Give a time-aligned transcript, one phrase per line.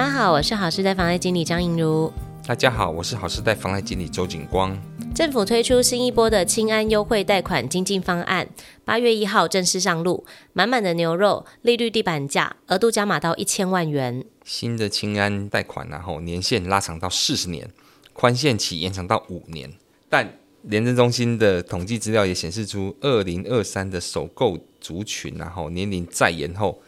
[0.00, 2.10] 大家好，我是好事贷房贷经理张映如。
[2.46, 4.74] 大家好，我是好事贷房贷经理周景光。
[5.14, 8.48] 政府推出新一波的清安优惠贷款经济方案，
[8.82, 10.24] 八月一号正式上路，
[10.54, 14.24] 满满的牛肉，利率地板价，额度加码到一千万元。
[14.42, 17.68] 新的清安贷款然后年限拉长到四十年，
[18.14, 19.70] 宽限期延长到五年。
[20.08, 26.80] 但廉政中心的统计资料也显示出，二零二三的首购族群然后年龄再延后，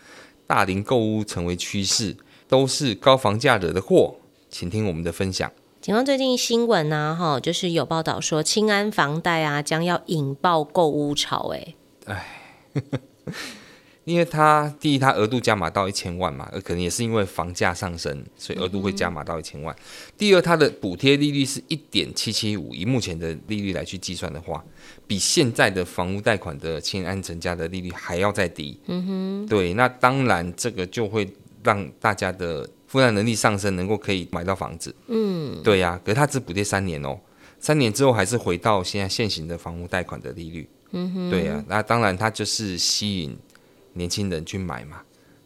[0.47, 2.17] 大龄购屋成为趋势，
[2.53, 4.17] 都是高房价惹的祸。
[4.51, 5.51] 请听我们的分享。
[5.81, 12.27] 警方最近新闻呢，哈，就是有报道说，清安房贷啊将要引爆购屋潮，哎，哎，
[14.05, 19.75] 因为它第一，它额度加码到一千万嘛，可能也是因为房价上升，所以额度会加码到一千万。
[19.75, 19.83] 嗯、
[20.19, 24.63] 第二，它的补贴利率是一点七七五，以目前的利率来去计算的话，
[25.07, 28.79] 比现在的房屋贷款的清安成家的利率还要再低。
[28.89, 31.27] 嗯哼，对，那当然这个就会
[31.63, 32.69] 让大家的。
[32.93, 34.95] 负担能力上升，能够可以买到房子。
[35.07, 37.19] 嗯，对呀、啊，可是它只补贴三年哦，
[37.59, 40.69] 三年之后还是回到现在现行的房屋贷款的利率。
[40.91, 43.35] 嗯哼，对呀、啊，那当然它就是吸引
[43.95, 45.01] 年轻人去买嘛。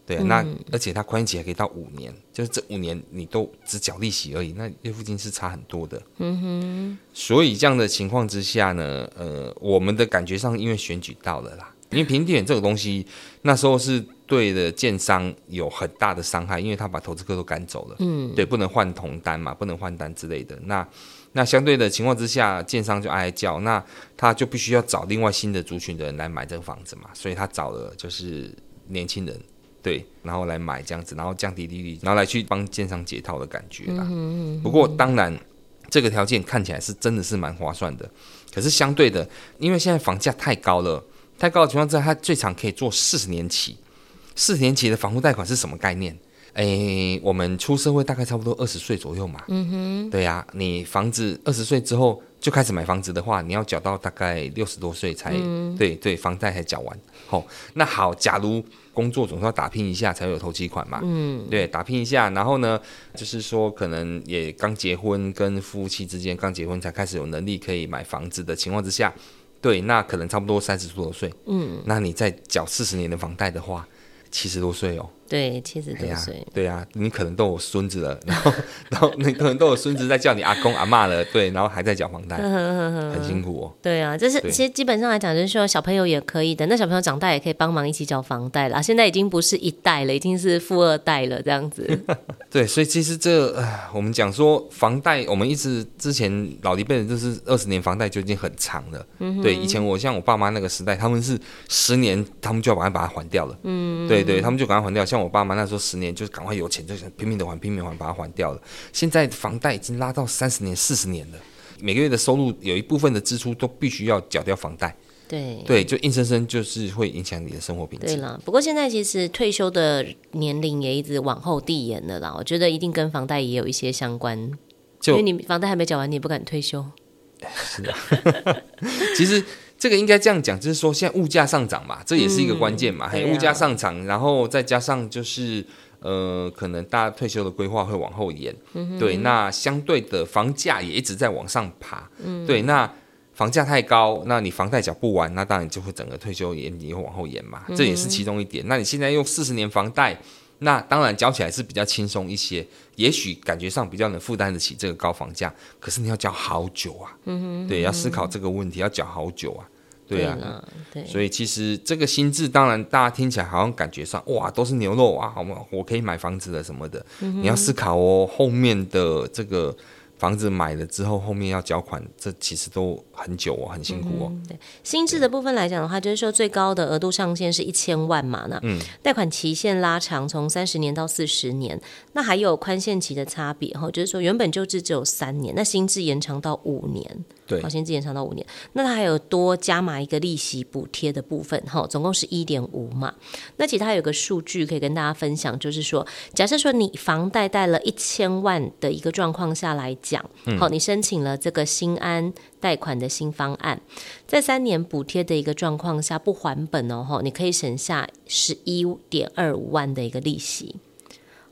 [0.05, 6.03] 对啊，嗯、那而且它宽限期还可以到五年，就是这五年你都只缴利息而已，那月付金是差很多的。
[6.19, 13.07] 嗯哼，所以这样的情况之下呢，呃，我们的感觉上因为选举到了啦，因为平地这个东西
[13.43, 14.05] 那时候是。
[14.27, 17.97] 对的，建商有很大的伤害，因为他把投资客都赶走了。
[18.01, 20.59] 嗯，对，不能换同单嘛，不能换单之类的。
[20.65, 20.87] 那
[21.33, 23.83] 那相对的情况之下，建商就哀哀叫，那
[24.17, 28.51] 他就必须要找另外新的族群的人来买这个房子嘛，所以他找了就是
[28.89, 29.41] 年轻人，
[29.81, 34.05] 对，然后来买这样子，然后降低利率，然后来去帮建商解套的感觉啦。
[34.05, 34.63] 嗯嗯嗯。
[34.63, 35.39] 不过当然，
[35.89, 38.11] 这个条件看起来是真的是蛮划算的，
[38.53, 41.01] 可是相对的，因为现在房价太高了，
[41.39, 43.77] 太高的情况之下，它最长可以做四十年期。
[44.37, 46.17] 四年期的房屋贷款是什么概念？
[46.53, 49.43] 诶，我们出社会大概差不多二十岁左右嘛。
[49.49, 50.11] 嗯哼。
[50.11, 56.99] 对呀、啊，你房子二十岁之后就开始买房子的话，你要缴到大概六十多岁才、嗯、对对，房贷才缴完。
[57.27, 57.45] 好、哦，
[57.75, 58.65] 那好，假如
[58.95, 61.01] 工作总是要打拼一下才有头期款嘛。
[61.03, 61.47] 嗯。
[61.51, 62.81] 对，打拼一下，然后呢，
[63.15, 69.13] 就是说可能也刚结婚，跟夫妻之间刚结婚才开始有能力可以买房子的情况之下，
[69.61, 71.31] 对，那可能差不多三十多岁。
[71.45, 71.83] 嗯。
[71.85, 73.87] 那你再缴四十年的房贷的话。
[74.37, 78.53] 七十多岁哦，对，七十多岁，对呀、啊，你可能都有孙子了， 然后，
[78.91, 82.37] 然后你可能都有孙子在叫你阿公阿嬷了，对，然后还在缴房贷，
[83.13, 83.75] 很辛苦哦。
[83.83, 88.83] 对啊，这是其实基本上来讲，就是说小朋友也可以的，那小朋友长大也可以帮忙一起缴房贷了。
[88.83, 91.99] 现在已经不是一代了，已经是富二代了，这样子。
[92.51, 93.55] 对，所以其实这
[93.93, 99.07] 我们讲说房贷，我们一直之前老一辈人就是二十年房贷就已经很长了。
[99.19, 101.39] 嗯，对，以前我像我爸妈那个时代，他们是
[101.69, 103.59] 十年，他们就要把它把它还掉了。
[103.65, 105.05] 嗯，对对，他们就赶快还掉。
[105.05, 108.61] 像我爸妈那时候十年，就是赶快有钱就想拼命的还，拼命还，把它还掉了。
[108.93, 111.39] 现在房贷已经拉到三十年、四十年了，
[111.81, 114.97] 每个月的收入有一部分的支出都必须要缴掉房贷。
[115.29, 118.07] 对对，就硬生生就是会影响你的生活品质。
[118.07, 122.33] 对了，不过现在其实退休的年龄也一直往后递延了啦。
[122.39, 124.53] 我觉得一定跟房贷也有一些相关，
[125.01, 126.85] 就因为你房贷还没缴完，你也不敢退休。
[127.55, 127.99] 是啊，
[129.17, 129.45] 其实
[129.79, 133.09] 这个应该这样讲，就是说现在物价上涨嘛，这也是一个关键嘛。
[133.09, 135.65] 还有、嗯、物价上涨，然后再加上就是
[136.01, 138.55] 呃，可能大家退休的规划会往后延。
[138.75, 142.09] 嗯、对，那相对的房价也一直在往上爬。
[142.25, 142.91] 嗯，对，那。
[143.37, 148.65] 房价太高，那你房贷缴不完，那当然就会整个退休延也会往后延嘛，这也是其中一点。
[148.65, 150.19] 嗯、那你现在用四十年房贷，
[150.59, 152.67] 那当然交起来是比较轻松一些，
[152.97, 159.69] 也许感觉上比较能负担得起这个高房价，可是你要交好久啊，嗯哼，对，要思考这个问题，要缴好久啊，
[160.09, 165.57] 对啊，对，所以其实这个心智，当然大家听起来好像感觉上哇都是牛肉啊，好吗？
[165.71, 169.77] 我可以买房子了什么的，嗯、你要思考哦，后面的这个。
[170.19, 174.29] 房子买了之后，后面要缴款，这其实都很久哦，很辛苦哦。
[174.31, 178.61] 嗯、对，新制的部分来讲的话，就是说最高的额度上限是一千万嘛，那
[179.03, 181.81] 贷款期限拉长，从三十年到四十年，
[182.15, 187.25] 那还有宽限期的差别哈，就是说原本旧制只有三年，那新制延长到五年。
[187.47, 193.15] 对，保险期延长到五年，那它还有多加码一个利息补贴的部分，哈，总共是一点五嘛。
[193.57, 200.23] 那其他有个数据可以跟大家分享，就是说，假设说你房贷贷了一千万的一个状况下来讲，
[200.59, 203.81] 好、嗯，你申请了这个新安贷款的新方案，
[204.27, 210.77] 在三年补贴的一个状况下不还本哦，哈，你可以省下十一点二五万的一个利息。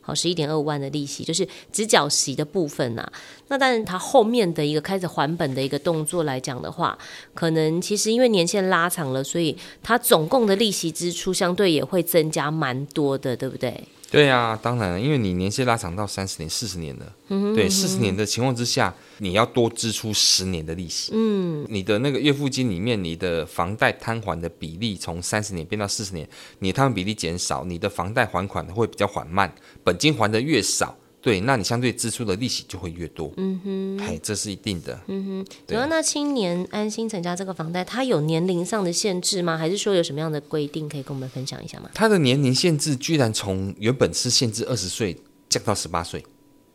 [0.06, 3.12] 好，十一点二五万的利息就是直角息的部分呐、啊。
[3.48, 6.98] 那但是它后面的一个开始还本的一个动作来讲的话，
[7.32, 13.82] 可能其实因为年限拉长了，所以它总共的利息支出相对也会增加蛮多的，对不对？
[14.14, 17.12] 对啊，当然了，因为你年限拉长到三十年、四十年了，
[17.54, 21.12] 对，四十年的情况之下，你要多支出十年的利息。
[21.14, 26.28] 嗯，你的那个月付金里面，你的房贷摊还的比例从三十年变到四十年，
[26.60, 29.52] 你摊还比例减少，你的房贷还款会比较缓慢，
[29.82, 30.96] 本金还的越少。
[31.24, 33.32] 对，那你相对支出的利息就会越多。
[33.38, 35.00] 嗯哼，哎，这是一定的。
[35.06, 35.78] 嗯哼，对。
[35.88, 39.56] 那青年安心成家这个房贷，它有年龄上的限制吗？
[39.56, 41.88] 还是说有什么样的规定可以跟我们分享一下吗？
[41.94, 45.16] 它的年龄限制居然从原本是限制二十岁
[45.48, 46.22] 降到十八岁。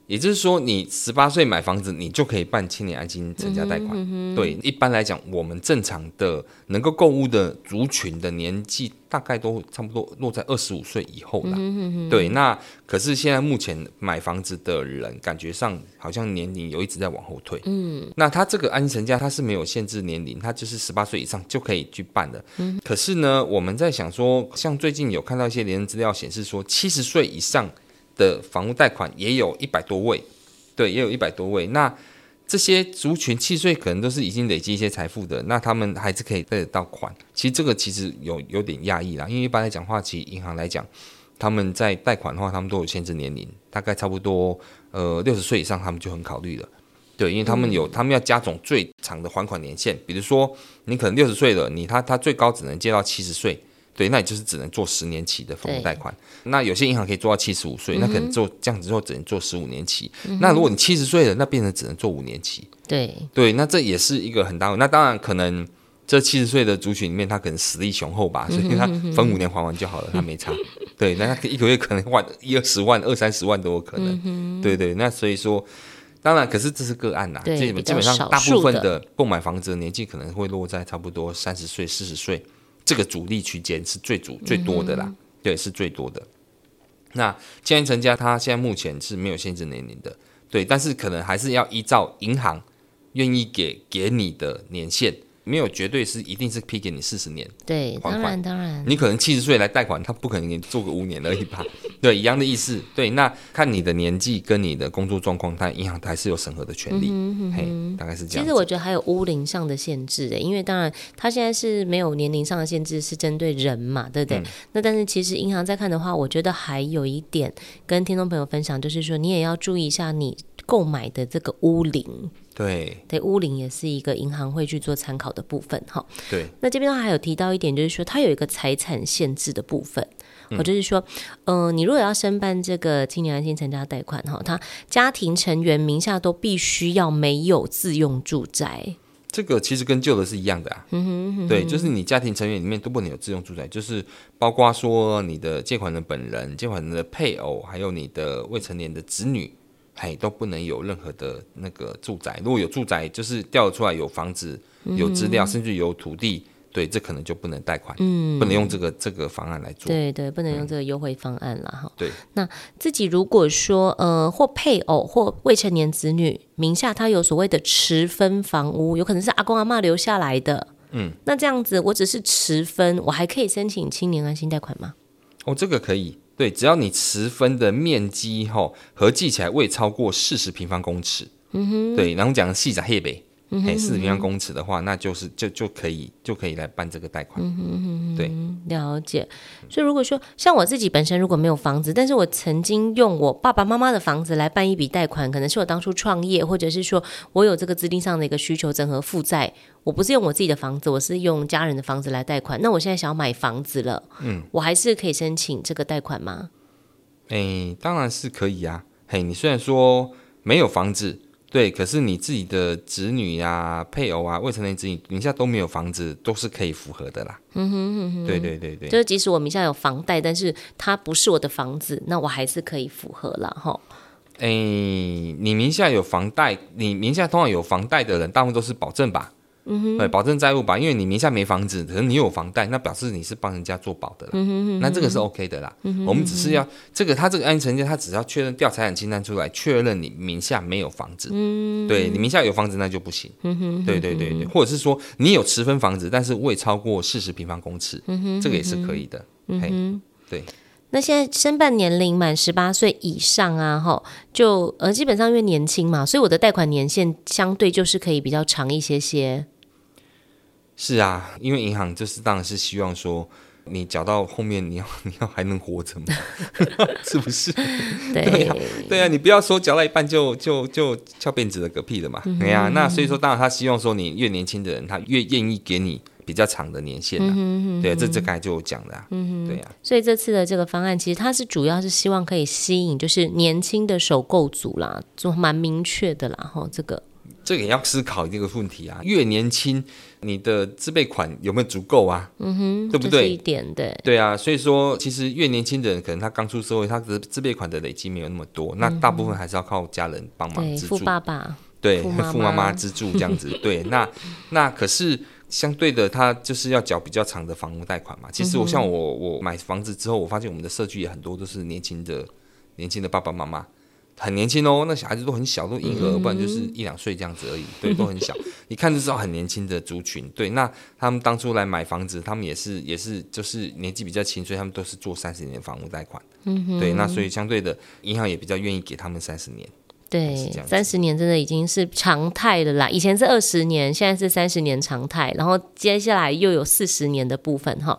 [0.09, 3.91] 也就是说，你十八岁买房子，你就可以办青年安心成家贷款。
[3.95, 11.53] 嗯嗯、对，一般来讲，我们正常的能够购物的族群的年纪，大概都差不多落在二十五岁以后啦。
[11.57, 12.57] 嗯嗯、对，那
[12.87, 17.61] 可是现在目前买房子的人，感觉上好像年龄有一直在往后退。
[17.65, 22.43] 嗯，那他这个安心成家，他是没有限制年龄，他就是十八岁以上就可以去办的。
[22.57, 27.69] 嗯，可是呢，我们在想说，像最近有看到一些联人资料显示说，七十岁以上。
[28.19, 30.21] 的房屋贷款也有一百多位，
[30.75, 31.65] 对，也有一百多位。
[31.67, 31.91] 那
[32.45, 37.15] 这些族群契税可能都是已经累积一些财富的，那他们还是可以贷得到款。
[37.33, 40.85] 其实这个其实有有点压抑啦，因为一般来讲话，其实银行来讲，
[41.39, 44.59] 他们在贷款的话，他们都有限制年龄，大概差不多
[44.91, 46.67] 呃六十岁以上，他们就很考虑了。
[47.15, 50.53] 对，因为他们有他们要加总最长的还款年限，比如说
[50.85, 53.61] 你可能六十岁了，你他他最高只能借到七十岁。
[53.99, 56.15] 对，那你就是只能做十年期的房屋贷款。
[56.43, 60.09] 那有些银行可以做到七十五岁，那可能做这样子之后只能做十五年期。
[60.25, 62.65] 嗯、那如果你七十岁了，那变成只能做五年期。
[62.87, 64.69] 对对，那这也是一个很大。
[64.75, 65.67] 那当然可能
[66.07, 70.53] 这七十岁的族群里面，他可能实力雄厚吧，所以他分五年还完就好了，他没差。
[70.97, 74.17] 对，那他一个月可能换一二十万、二三十万都有可能。
[74.23, 75.61] 嗯、对对，那所以说，
[76.21, 77.41] 当然，可是这是个案呐。
[77.43, 82.41] 对，基本上大部分的购买房子的年纪可能会落在差不多三十岁、四十岁。
[82.89, 86.25] 这个主力区间是最主最多的啦，嗯、对，是最多的。
[87.13, 90.17] 那建议成家，他现在目前是没有限制年龄的，
[90.49, 92.59] 对，但是可能还是要依照银行
[93.13, 95.15] 愿意给给你的年限。
[95.43, 101.63] 没有绝对是一定是批给你四十年，对，当然当然，你可能七十岁来贷款，他不可能给你做个五年而已吧？
[102.01, 102.81] 对，一样的意思。
[102.95, 107.09] 对，那看你的年纪跟你的工作状况，他银行还是有审核的权利。
[107.09, 108.45] 嗯哼嗯哼嘿，大概是这样。
[108.45, 114.37] 其实我觉得还有屋龄上的限制诶，因为当然他现在是没有年龄上的限制，是针对人嘛，对不对？
[114.39, 114.43] 嗯、
[114.73, 117.53] 那但是其实银行在看的话，我觉得还有一点
[117.85, 122.29] 跟听众朋友分享，就是说你也要注意一下你购买的这个屋龄。
[122.55, 126.05] 对，对，屋龄也是一个银行会去做参考的部分哈。
[126.29, 130.05] 对，那这边还有提到一点，就是说它有一个财产限制的部分，
[130.49, 131.03] 或、嗯、就是说，
[131.45, 134.59] 嗯、呃，你如果要申办这个青年安心成家贷款哈，他
[134.89, 138.95] 家庭成员名下都必须要没有自用住宅。
[139.31, 140.85] 这个其实跟旧的是一样的啊。
[140.91, 144.03] 嗯哼，嗯哼，对，就是你家庭成员里面都不能有自用住宅，就是
[144.37, 149.53] 包括说你的借款人本人、借款人的配偶，还有你的未成年的子女。
[150.01, 152.39] 哎，都不能有任何的那个住宅。
[152.41, 154.57] 如果有住宅，就是调出来有房子、
[154.95, 159.87] 有资料，嗯、甚至有土地，对，这可能就不能贷款，嗯，不能用这个这个方案来做。
[159.87, 161.91] 对对，不能用这个优惠方案了哈。
[161.97, 174.93] 对，那自己如果说呃，或配偶或未成年子女名下他有所谓的持分房屋，有可能是阿公阿妈留下来的，嗯，那这样子我只是持分，我还可以申请青年安心贷款吗？
[175.45, 176.17] 哦，这个可以。
[176.37, 189.27] 对，只要你持分的面积哈合计起来未超过四十平方公尺，嗯哼，对，然后讲细仔黑北，哎，四十平方公尺的话，那就是就就可以就可以来办这个贷款，嗯哼嗯哼，对，了解。
[189.67, 197.03] 所以如果说像我自己本身如果没有房子，但是我曾经用我爸爸妈妈的房子来办一笔贷款，可能是我当初创业，或者是说
[197.33, 199.53] 我有这个资金上的一个需求，整合负债。
[199.83, 202.59] 我不是用我自己的房子，我是用家人的房子来贷款。
[202.61, 206.51] 那我现在想要买房子了，嗯，我还是可以申请这个贷款吗？
[207.29, 208.83] 哎、欸，当然是可以啊。
[209.07, 210.11] 嘿，你虽然说
[210.43, 211.19] 没有房子，
[211.51, 217.39] 对，可是你自己的子女啊、配偶啊、未成年子女名下都没有房子，都是可以符合的啦。
[217.53, 223.79] 嗯哼哼哼，对对对对，就是即使我名下有房贷，但是它不是我的房子，那我还是可以符合了哈。
[224.37, 229.33] 哎、欸，你名下有房贷，你名下通常有房贷的人，大部分都是保证吧？
[229.69, 234.31] 嗯哼，对，保证债务吧，因为你名下没房子，可是你有房贷，那表示你是帮人家做保的啦。
[234.33, 235.71] 嗯哼嗯哼，那这个是 OK 的啦。
[235.83, 241.29] 嗯哼嗯哼，我们只是要这个，他这个案件成家，他只要确认调财产清单出来，确认你名下没有房子。
[241.31, 243.31] 嗯哼，对，你名下有房子那就不行。
[243.43, 248.01] 嗯哼，嗯哼，对对对对，或者是说你有持分房子，但是未超过四十平方公尺。
[248.07, 249.23] 嗯哼，嗯哼，这个也是可以的。
[249.47, 250.43] 嗯哼，对。
[250.91, 254.01] 那现在申办年龄满十八岁以上啊，哈，
[254.33, 259.45] 就呃基本上因为年轻嘛，所以我的贷款年限相对就是可以比较长一些些。
[260.81, 263.27] 是啊，因为银行就是当然是希望说，
[263.65, 266.05] 你缴到后面，你要 你要还能活着吗？
[267.03, 267.51] 是不是？
[268.13, 268.55] 对啊，
[268.87, 272.21] 对啊，你不要说缴到一半就就就翘辫子的嗝屁了嘛。
[272.39, 279.05] 对呀、啊，那所以说，当然他希望说你越年轻的人，他越愿意给你比较长的年限、啊嗯、对、啊，这这刚才就有讲的、啊。
[279.11, 279.75] 嗯对呀、啊。
[279.83, 286.49] 所以这次的这个方案，其实它是主要是希望可以吸引，就是年轻的首购族啦，就蛮明确的啦。
[286.53, 287.03] 哈，这个。
[287.41, 289.83] 这个也要思考这个问题啊，越年轻，
[290.21, 292.29] 你的自备款有没有足够啊？
[292.39, 293.29] 嗯哼，对不对？
[293.29, 293.95] 一点对。
[294.03, 300.97] 对啊，所以说其实越年轻的人，可能他刚出社会，他的自备款的累积没有那么多，嗯、那大部分还是要靠家人帮忙资助。
[300.97, 303.49] 富爸爸，对，富妈妈资助这样子。
[303.63, 304.07] 对，那
[304.49, 308.29] 那可是相对的，他就是要缴比较长的房屋贷款嘛。
[308.31, 312.25] 其实我像我我买房子之后，我发现我们的社区也很多都是年轻的
[312.75, 313.65] 年轻的爸爸妈妈。
[314.19, 318.35] 很年轻哦，那小孩子都很小，都婴儿，嗯、不然就是一两岁这样子而已，对，都很小，
[318.67, 320.29] 一看就知道很年轻的族群。
[320.35, 326.21] 对，那他们当初来买房子，他们也是也是就是年纪比较轻，所以他们都是做三十年的房屋贷款。
[326.43, 329.67] 嗯哼，对，那所以相对的银行也比较愿意给他们三十年。
[330.09, 332.89] 对，三十年真的已经是常态了啦。
[332.89, 335.31] 以前是二十年，现在是三十年常态。
[335.37, 337.97] 然后接下来又有四十年的部分哈。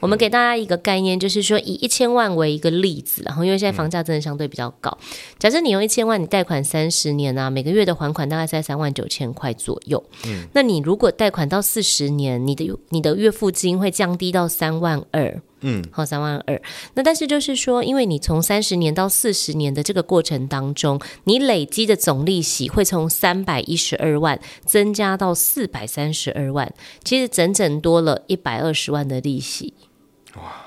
[0.00, 4.98] 我们给大家一个概念，就是说以一千万为一个例子，然后因为现在房价真的相对比较高。
[5.38, 10.02] 假设你用一千万，你贷款三十年啊，每个月的还款大概在三万九千块左右。
[10.26, 15.40] 嗯，那你如果贷款到四十年，你的你的月付金会降低到三万二。
[15.62, 16.60] 嗯，好，三万二。
[16.94, 29.74] 那但是就是说，因为你从三十年到四十年的这个过程当中，你累积的总利息会从三百一十二万增加到四百三十二万，其实整整多了一百二十万的利息。
[30.36, 30.61] 哇！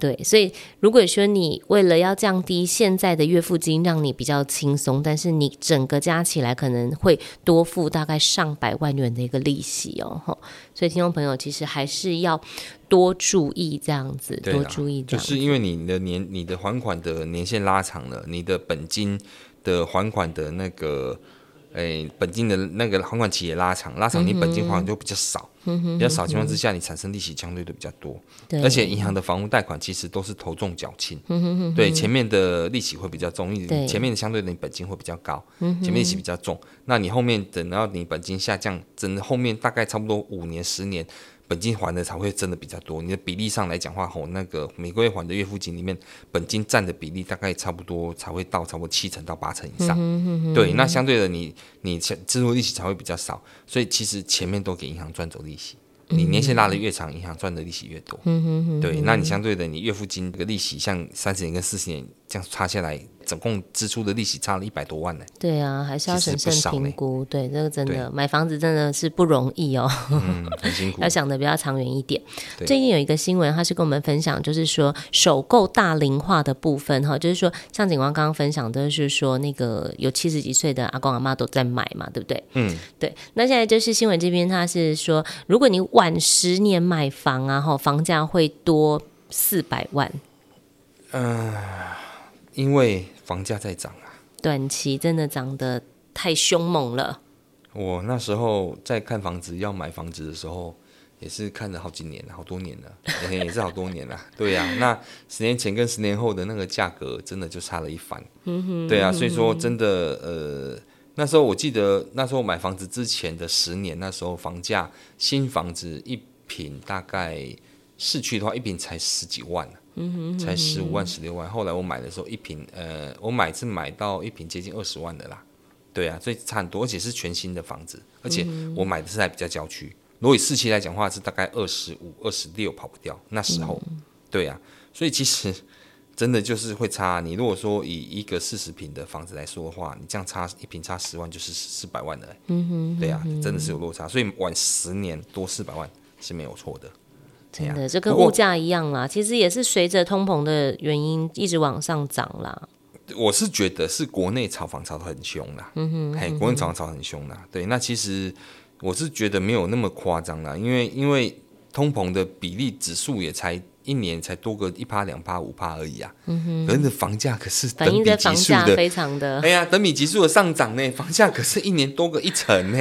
[0.00, 10.38] 对，所以如果说你为了要降低现在的月付金，让你比较轻松，但是你整个加起来可能会多付大概上百万元的一个利息哦。
[10.74, 12.40] 所以听众朋友其实还是要
[12.88, 19.20] 多注意这样子，多注意这样，就是因为你的年你的还款的年限拉长了，你的本金
[19.62, 21.20] 的还款的那个。
[21.72, 28.20] 哎，本金的那个还款期也拉长，拉长你本金还款就比较少，嗯、比较少情况之下，你产生利息相对的比较多。
[28.48, 31.20] 对而且银行的房屋贷款其实都是头重脚轻，
[31.76, 41.06] 对，前面的利息会比较重，因为前面的相对的你本金会比较高，对前面利息比较重，嗯、那你后面等到你本金下降，整后面大概差不多五年十年。
[41.50, 45.98] 本金还的才会真的比较多，你的比例上来讲话，吼，那个每个月还的月付金里面，
[46.30, 49.98] 本金占的比例大概差不多才会到差不多七成到八成以上。
[49.98, 55.74] 嗯、哼哼哼对，那相对的你你支付利息才会比较少，所以其实前面都给银行赚走利息，
[56.10, 58.16] 你年限拉的越长，银行赚的利息越多。
[58.26, 62.98] 嗯、哼哼哼对，那你相对的你月付金这个利息，像三十年跟四十年这样差下来。
[63.26, 65.24] 总共支出的利息差了一百多万呢。
[65.38, 67.24] 对啊，还是要审慎评估。
[67.26, 71.00] 对，这个真的对买房子真的是不容易哦，嗯、很辛苦。
[71.04, 72.20] 要想的比较长远一点。
[72.56, 82.42] 最近有一个新闻，他是跟我们分享，就是说首购大龄化的部分哈，就是说像警官刚刚分享的是说那个有七十几岁的阿公阿妈都在买嘛，对不对？
[82.54, 83.14] 嗯，对。
[83.34, 90.10] 那现在就是新闻这边他是说，如果你晚十年买房啊，哈，房价会多四百万。
[91.12, 91.96] 嗯、呃，
[92.60, 93.06] 因为。
[93.30, 94.10] 房价在涨啊，
[94.42, 95.80] 短期真的涨得
[96.12, 97.20] 太凶猛了。
[97.72, 100.74] 我那时候在看房子，要买房子的时候，
[101.20, 102.92] 也是看了好几年，好多年了，
[103.30, 104.20] 也是好多年了。
[104.36, 108.20] 对呀、啊，那十年前跟十年后的那个价格，真的就差了一番。
[108.88, 109.86] 对啊，所以说真的，
[110.20, 110.76] 呃，
[111.14, 117.46] 那时候我记得那时候买房子之前的十年，那时候房价新房子一平大概
[117.96, 119.70] 市区的话，一平才十几万。
[120.38, 125.42] 才十五万十六万，后来我买的时候一瓶，呃，我买是买到一瓶接近二十万的啦，
[125.92, 133.80] 对啊，所以差很多，而且是全新的房子，而且我买的是在比较郊区，如果以市区来讲的话是大概二十五、二十六跑不掉，那时候，
[134.30, 134.60] 对啊，
[134.92, 135.54] 所以其实
[136.14, 137.20] 真的就是会差。
[137.20, 145.88] 你如果说以一个四十平的房子来说的话，你这样差一平差十万就是四百万的，嗯哼，对啊，真的是有落差，所以晚十年多四百万
[146.20, 146.90] 是没有错的。
[147.52, 152.68] 真的，这跟物价一样啦，其实也是随着通膨的原因一直往上涨啦。
[153.16, 157.44] 我是觉得是国内炒房炒得很凶啦，嗯哼，嘿，国内炒房炒得很凶啦。
[157.50, 158.32] 对，那其实
[158.80, 161.36] 我是觉得没有那么夸张啦，因为因为
[161.72, 172.78] 通膨的比例指数也才一年才多个一趴两趴五趴而已啊，嗯哼，可是房价可是等比级数的非常的，哎呀，等比级数的上涨呢，房价可是一年多个一成呢，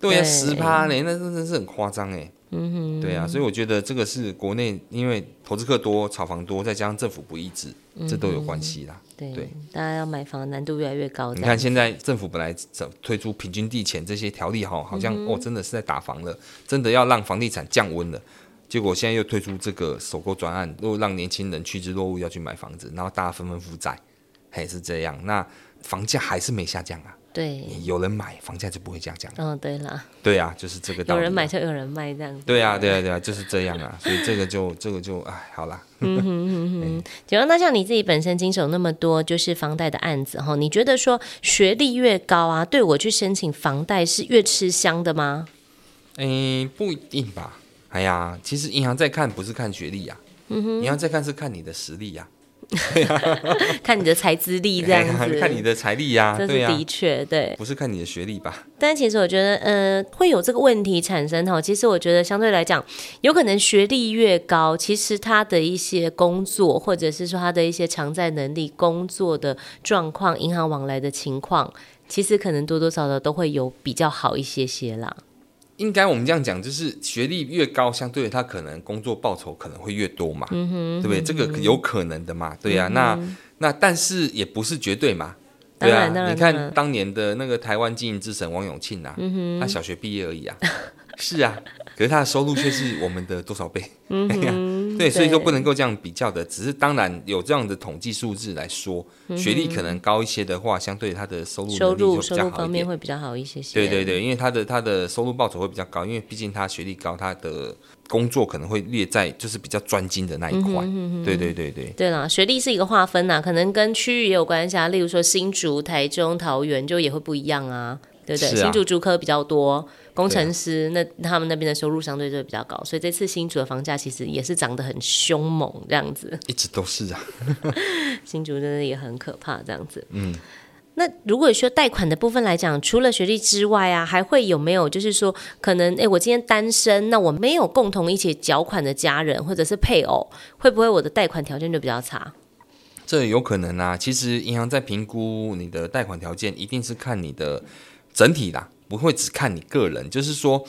[0.00, 2.32] 对呀，十趴呢，那真的是很夸张哎。
[2.50, 7.68] 嗯哼，对啊，所以我觉得这个是国内因为投资客多、炒房多，再加上政府不一致，
[8.08, 8.98] 这都有关系啦。
[9.16, 11.34] 对，对大家要买房难度越来越高。
[11.34, 12.54] 你看现在政府本来
[13.02, 18.22] 推出平均地权这些条例，哈，好像哦，真的是在打房了，真的要让房地产降温了。
[18.66, 23.98] 结果现在又推出这个首购专案，又让年轻人趋之若鹜要去买房子，然后大家纷纷负债，
[24.48, 25.46] 还是这样，那
[25.82, 27.17] 房价还是没下降啊。
[27.38, 29.32] 对，有人买，房价就不会下降。
[29.36, 30.04] 嗯、哦，对了。
[30.24, 31.18] 对啊，就是这个道理。
[31.18, 32.42] 有人买就有人卖，这样子。
[32.44, 33.96] 对啊，对啊，对啊， 就是这样啊。
[34.00, 35.80] 所以这个就这个就哎，好啦。
[36.00, 37.04] 嗯哼哼哼。
[37.28, 45.46] 请问，那像你自己本身经手那么多就是房贷的案子哈，你觉得说学历越高啊，对我去申请房贷是越吃香的吗？
[46.16, 47.56] 哎，不一定吧。
[47.90, 52.26] 哎呀，其实银行在看不是看学历呀、啊，银、嗯、行在看是看你的实力呀，
[53.82, 58.66] 看你的财资力这样 子，看你的财力呀，这是的确对，不是看你的学历吧？
[58.78, 61.60] 但其实我觉得，呃，会有这个问题产生哈。
[61.60, 62.84] 其实我觉得相对来讲，
[63.22, 71.72] 有可能学历越高，其实他的一些工作，或者是说他的一些偿债能力、工作的状况、银行往来的情况，
[72.06, 75.16] 其实可能多多少少都会有比较好一些些啦。
[75.78, 81.22] 应该我们这样讲，就是学历越高，相对他可能工作报酬可能会越多嘛，嗯，对不对？
[81.22, 83.18] 这个有可能的嘛，对呀、那
[83.58, 85.34] 那但是也不是绝对嘛，
[85.78, 86.08] 对啊。
[86.28, 90.56] 你看当年的那个台湾经营之神王永庆啊，嗯、他小学毕业而已啊，
[91.18, 91.58] 是啊。
[91.96, 93.82] 可是他的收入却是我们的多少倍？
[94.98, 96.44] 对，所以说不能够这样比较的。
[96.44, 101.70] 只是当然有这样的统计数字来说，嗯、学历可能高一些的话，相对他的收入。
[101.70, 103.74] 收入，收入方面会比较好一些些。
[103.74, 107.74] 对对对，因为他的他的收入报酬会比较高，因为毕竟他学历高，他的
[108.08, 110.82] 工作可能会列在就是比较专精的那一块。
[110.84, 111.86] 嗯、对对对对。
[111.96, 114.88] 对啦，学历是一个划分呐，可能跟区域也有关系啊。
[114.88, 118.48] 例如说新竹、台中、桃园就也会不一样啊，对不对？
[118.50, 119.88] 啊、新竹竹科比较多。
[120.18, 126.36] 工程师那他们那边的收入相对就会比较高，所以这次新竹的房价其实也是涨得很凶猛，这样子。
[126.48, 127.20] 一直都是啊，
[128.26, 130.04] 新竹真的也很可怕，这样子。
[130.10, 130.34] 嗯，
[130.96, 142.32] 那如果说贷款的部分来讲，除了学历之外啊，还会有没有就是说可能哎，我今天单身，那我没有共同一起缴款的家人或者是配偶，会不会我的贷款条件就比较差？
[143.06, 143.96] 这有可能啊。
[143.96, 147.62] 其实银行在评估你的贷款条件，一定是看你的
[148.12, 148.68] 整体啦。
[148.88, 150.64] 不会只看你个人，就是说，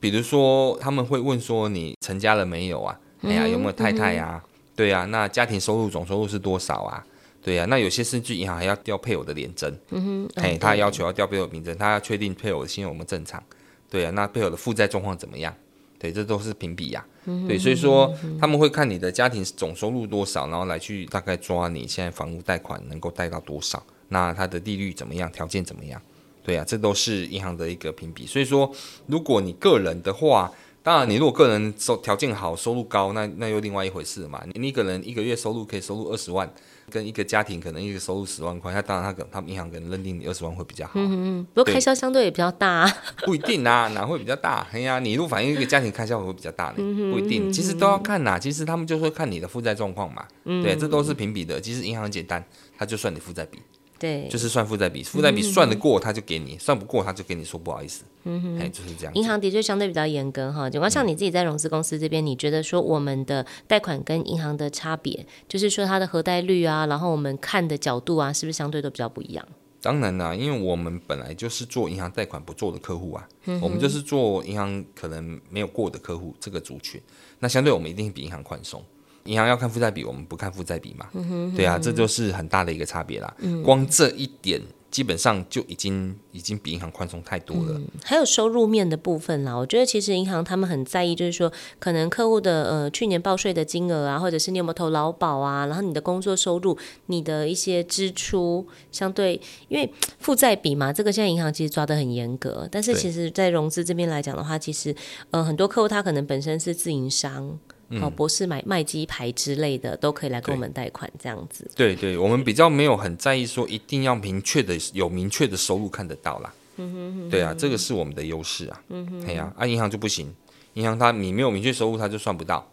[0.00, 2.98] 比如说他们会问说你成家了没有啊？
[3.22, 4.42] 哎呀，有没有太太啊？
[4.76, 7.04] 对啊，那家庭收入总收入是多少啊？
[7.42, 13.42] 对啊，那有些甚至银行还要调配偶的联征，嗯哼，哎，他要求要调配偶凭证，他要确定配偶的信用有没有正常？
[13.90, 15.54] 对啊，那配偶的负债状况怎么样？
[15.98, 17.04] 对，这都是评比呀。
[17.48, 25.30] 对，所以说他们会看你的家庭总收入多少，然后来去大概抓你现在房屋贷款能够贷到多少，那它的利率怎么样？
[25.32, 26.00] 条件怎么样？
[26.44, 28.26] 对啊，这都是银行的一个评比。
[28.26, 28.70] 所以说，
[29.06, 30.52] 如果你个人的话，
[30.82, 34.42] 当然你如果个人收条件好、收入高，那那又另外一回事嘛。
[34.52, 36.46] 你一个人一个月收入可以收入二十万，
[36.90, 40.92] 跟一个家庭可能一个收入十万块，那当然他可能他们银行可能认定你二十万会比较好。
[40.96, 42.92] 嗯嗯，不过开销相对也比较大啊。
[43.24, 44.66] 不一定啊，哪会比较大？
[44.72, 47.10] 哎呀，你如果反映一个家庭开销会比较大呢？
[47.10, 48.38] 不一定，其实都要看呐。
[48.38, 50.26] 其实他们就会看你的负债状况嘛。
[50.44, 51.58] 对，这都是评比的。
[51.58, 52.44] 其实银行很简单，
[52.76, 53.58] 他就算你负债比。
[54.04, 58.04] 对，就是算负债比，负债比算得过他就给你，嗯、算不过他就跟你说不好意思。
[58.24, 59.14] 嗯哼，哎，就是这样。
[59.14, 60.68] 银行的确相对比较严格哈。
[60.68, 69.46] 就光像你自己在融资公司这边，嗯、你觉得说我们的贷款跟银行的差别，就是说它的核贷率啊，然后我们看的角度啊，是不是相对都比较不一样？
[69.80, 77.00] 当然啦，因为我们本来就是做银行贷款不做的客户啊，嗯、我们就是做银行可能没有过的客户这个族群，
[77.38, 78.84] 那相对我们一定比银行宽松。
[79.24, 81.06] 银行要看负债比，我们不看负债比嘛？
[81.14, 83.34] 嗯哼，对啊，这就是很大的一个差别啦。
[83.38, 84.60] 嗯，光这一点
[84.90, 87.72] 基本上就已经已经比银行宽松太多了。
[87.72, 102.68] 嗯，还有收入面的部分啦，我觉得其实银行他们很在意，就是说可能客户的呃去年报税的金额啊，或者是你有没有投劳保啊，然后你的工作收入、你的一些支出，相对因为负债比嘛，这个现在银行其实抓得很严格。
[102.70, 104.94] 但是其实在融资这边来讲的话，其实
[105.30, 107.58] 呃很多客户他可能本身是自营商。
[108.00, 111.70] 好，博士买卖鸡排之类的都可以来跟我们贷款，这样子。
[111.76, 116.52] 对对，我们比较没有很在意说一定要明确的有明确的收入看得到啦。
[116.76, 117.30] 嗯哼哼哼。
[117.30, 118.82] 对啊，这个是我们的优势啊。
[118.88, 119.24] 嗯哼。
[119.24, 120.34] 对啊，啊，银行就不行，
[120.74, 122.68] 银行它你没有明确收入，它就算不到，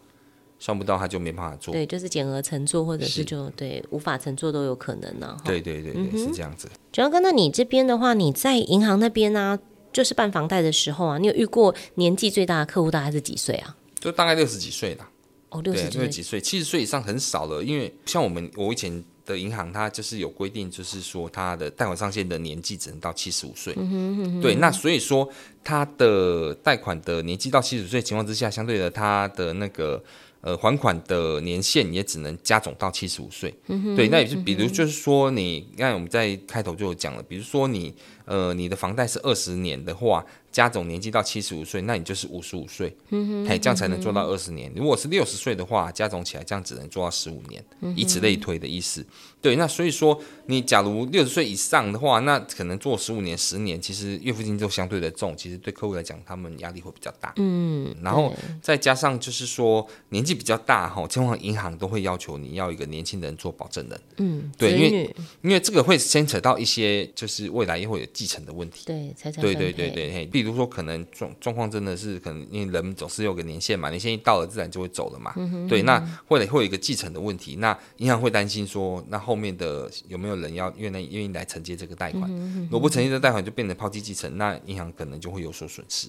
[0.58, 1.72] 算不到它就没办法做。
[1.72, 5.36] 对，就是减额乘坐，或者是就是对无法乘坐都有可能呢、啊。
[5.44, 6.68] 对对对对，嗯、是这样子。
[6.90, 9.58] 主要跟那你这边的话，你在银行那边呢、啊，
[9.92, 13.76] 就是办房贷的时候啊，你有遇过年纪最大的客户大概是几岁啊？
[14.02, 15.08] 就大概六十几岁啦。
[15.50, 16.40] 哦，六十对几岁？
[16.40, 23.72] 七十岁以上很少了，因为像我们我以前的银行，它就是有规定，就是说它的贷款上限的年纪只能到七十五岁。
[23.76, 25.28] 嗯哼嗯哼对，那所以说
[25.62, 30.02] 它的贷款的年纪到七十岁情况之下，相对的它的那个
[30.40, 33.54] 呃还款的年限也只能加总到七十五岁。
[33.66, 40.24] 嗯哼对，那也是比如就是说你，刚才我们在开头就有讲了，比如说你呃你的房贷是二十年的话。
[40.52, 44.70] 加总年纪到七十五岁，那你就是五十五岁，嗯嘿，这样才能做到二十年。
[44.76, 47.64] 如果是六十岁的话，加总起来这样只能做到十五年，
[47.96, 49.04] 以此类推的意思。
[49.40, 57.32] 对，那所以说你假如六十岁以上的话，那可能做十五年、十年，其实月付金就相对的重，其实对客户来讲，他们压力会比较大。
[57.36, 64.00] 嗯，然后再加上就是说年纪比较大哈，通常银行都会要求你要一个年轻人做保证人。
[64.18, 68.84] 嗯，对，因为因为这个会牵扯到一些就是未来也会有继承的问题。
[68.86, 75.32] 对，财产对对对对，嘿，比如说可能状状况真的是可能因为人总是有个年限嘛，年限一到了自然就会走了嘛。
[75.36, 75.68] 嗯哼。
[75.68, 82.30] 对，那会会有一个继承的问题，那银行会担心说那后面的有没有人要愿意愿意来承接这个贷款？
[82.64, 86.08] 如果不承接这贷款，就变成抛弃继承，那银行可能就会有所损失。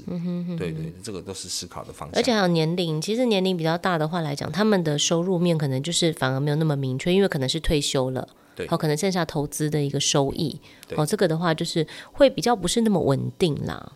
[0.57, 2.19] 对对，这个都是思考的方向。
[2.19, 10.59] 而且还有年龄，其实年龄比较大的话来讲，他们的收入面可能就是反而没有那么明确，因为可能是退休了，对，好，可能剩下投资的一个收益，
[10.95, 13.91] 哦，这个的话就是会比较不是那么稳定啦。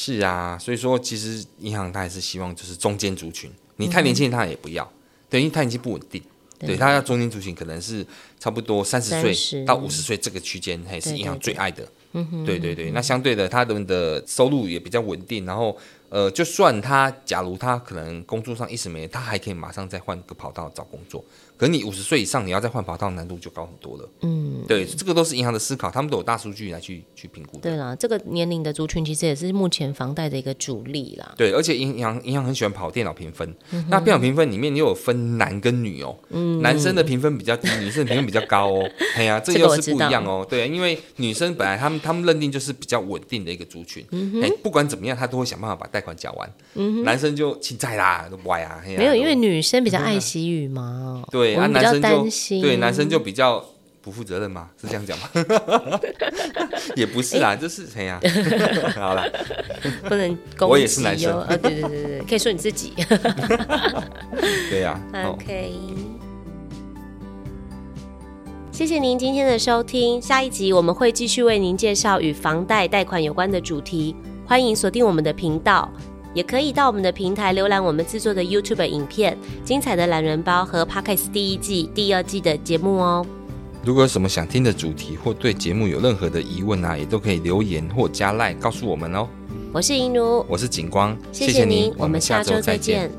[0.00, 4.88] 是啊，所以说其实银行它还是希望就是中间族群，你太年轻他也不要，
[5.28, 6.22] 对，因为他已经不稳定。
[6.60, 8.06] 对，他要中间族群，可能是
[8.38, 11.82] 差不多三十岁到五十岁这个区间，还是银行最爱的。
[12.12, 15.76] 对对对，对对对，那相对的，他们的收入也比较稳定，然后。
[16.10, 21.24] 呃，就算他，假如他可能工作上一时没，他还可以马上再换个跑道找工作。
[21.56, 24.08] 可是你五十岁以上，你要再换跑道，难度就高很多了。
[24.22, 27.58] 嗯，对，这个都是银行的思考，他们都有大数据来去去评估。
[27.58, 31.34] 对啦，这个年龄的族群其实也是目前房贷的一个主力啦。
[31.36, 36.16] 对，而且银行银行很喜欢跑电脑评分，嗯、那电脑评分里面又有分男跟女哦。
[36.30, 38.88] 嗯，男生的评分比较低， 女生的评分比较高哦。
[39.16, 40.46] 哎呀、啊，这个又是不一样哦。
[40.48, 44.06] 对，因为女生本来他们他们认定就是比较稳定的一个族群。
[44.12, 46.50] 嗯哎，不管怎么样，他都会想办法把贷款缴完。
[46.74, 48.82] 嗯，男生就欠债啦，都歪啊。
[48.86, 51.22] 没有，因为女生比较爱惜羽毛。
[51.30, 52.26] 对，啊，男生就。
[52.60, 53.64] 对，男生就比较
[54.00, 55.28] 不负责任嘛，是这样讲吗？
[56.96, 58.20] 也不是啦，这是谁呀？
[58.96, 59.24] 好了，
[60.08, 60.72] 不能攻击。
[60.72, 61.38] 我也是男生。
[61.38, 62.92] 啊，对对对对，可以说你自己。
[64.70, 64.98] 对呀。
[65.26, 65.72] OK，
[68.72, 74.14] 谢谢您今天的收听，下一集我们会继续为您介绍与房贷贷款有关的主题，
[74.48, 75.92] 欢迎锁定我们的频道。
[76.32, 83.26] 也可以到我们的平台浏览我们制作的 YouTube 影片、精彩的懒人包和 Podcast 第一季、第二季的节目哦。
[83.84, 89.28] 如果有什么想听的主题或对节目有任何的疑问啊，也都可以留言或加赖告诉我们哦。
[89.70, 93.10] 我是银奴，我是景光，谢谢您，我们下周再见。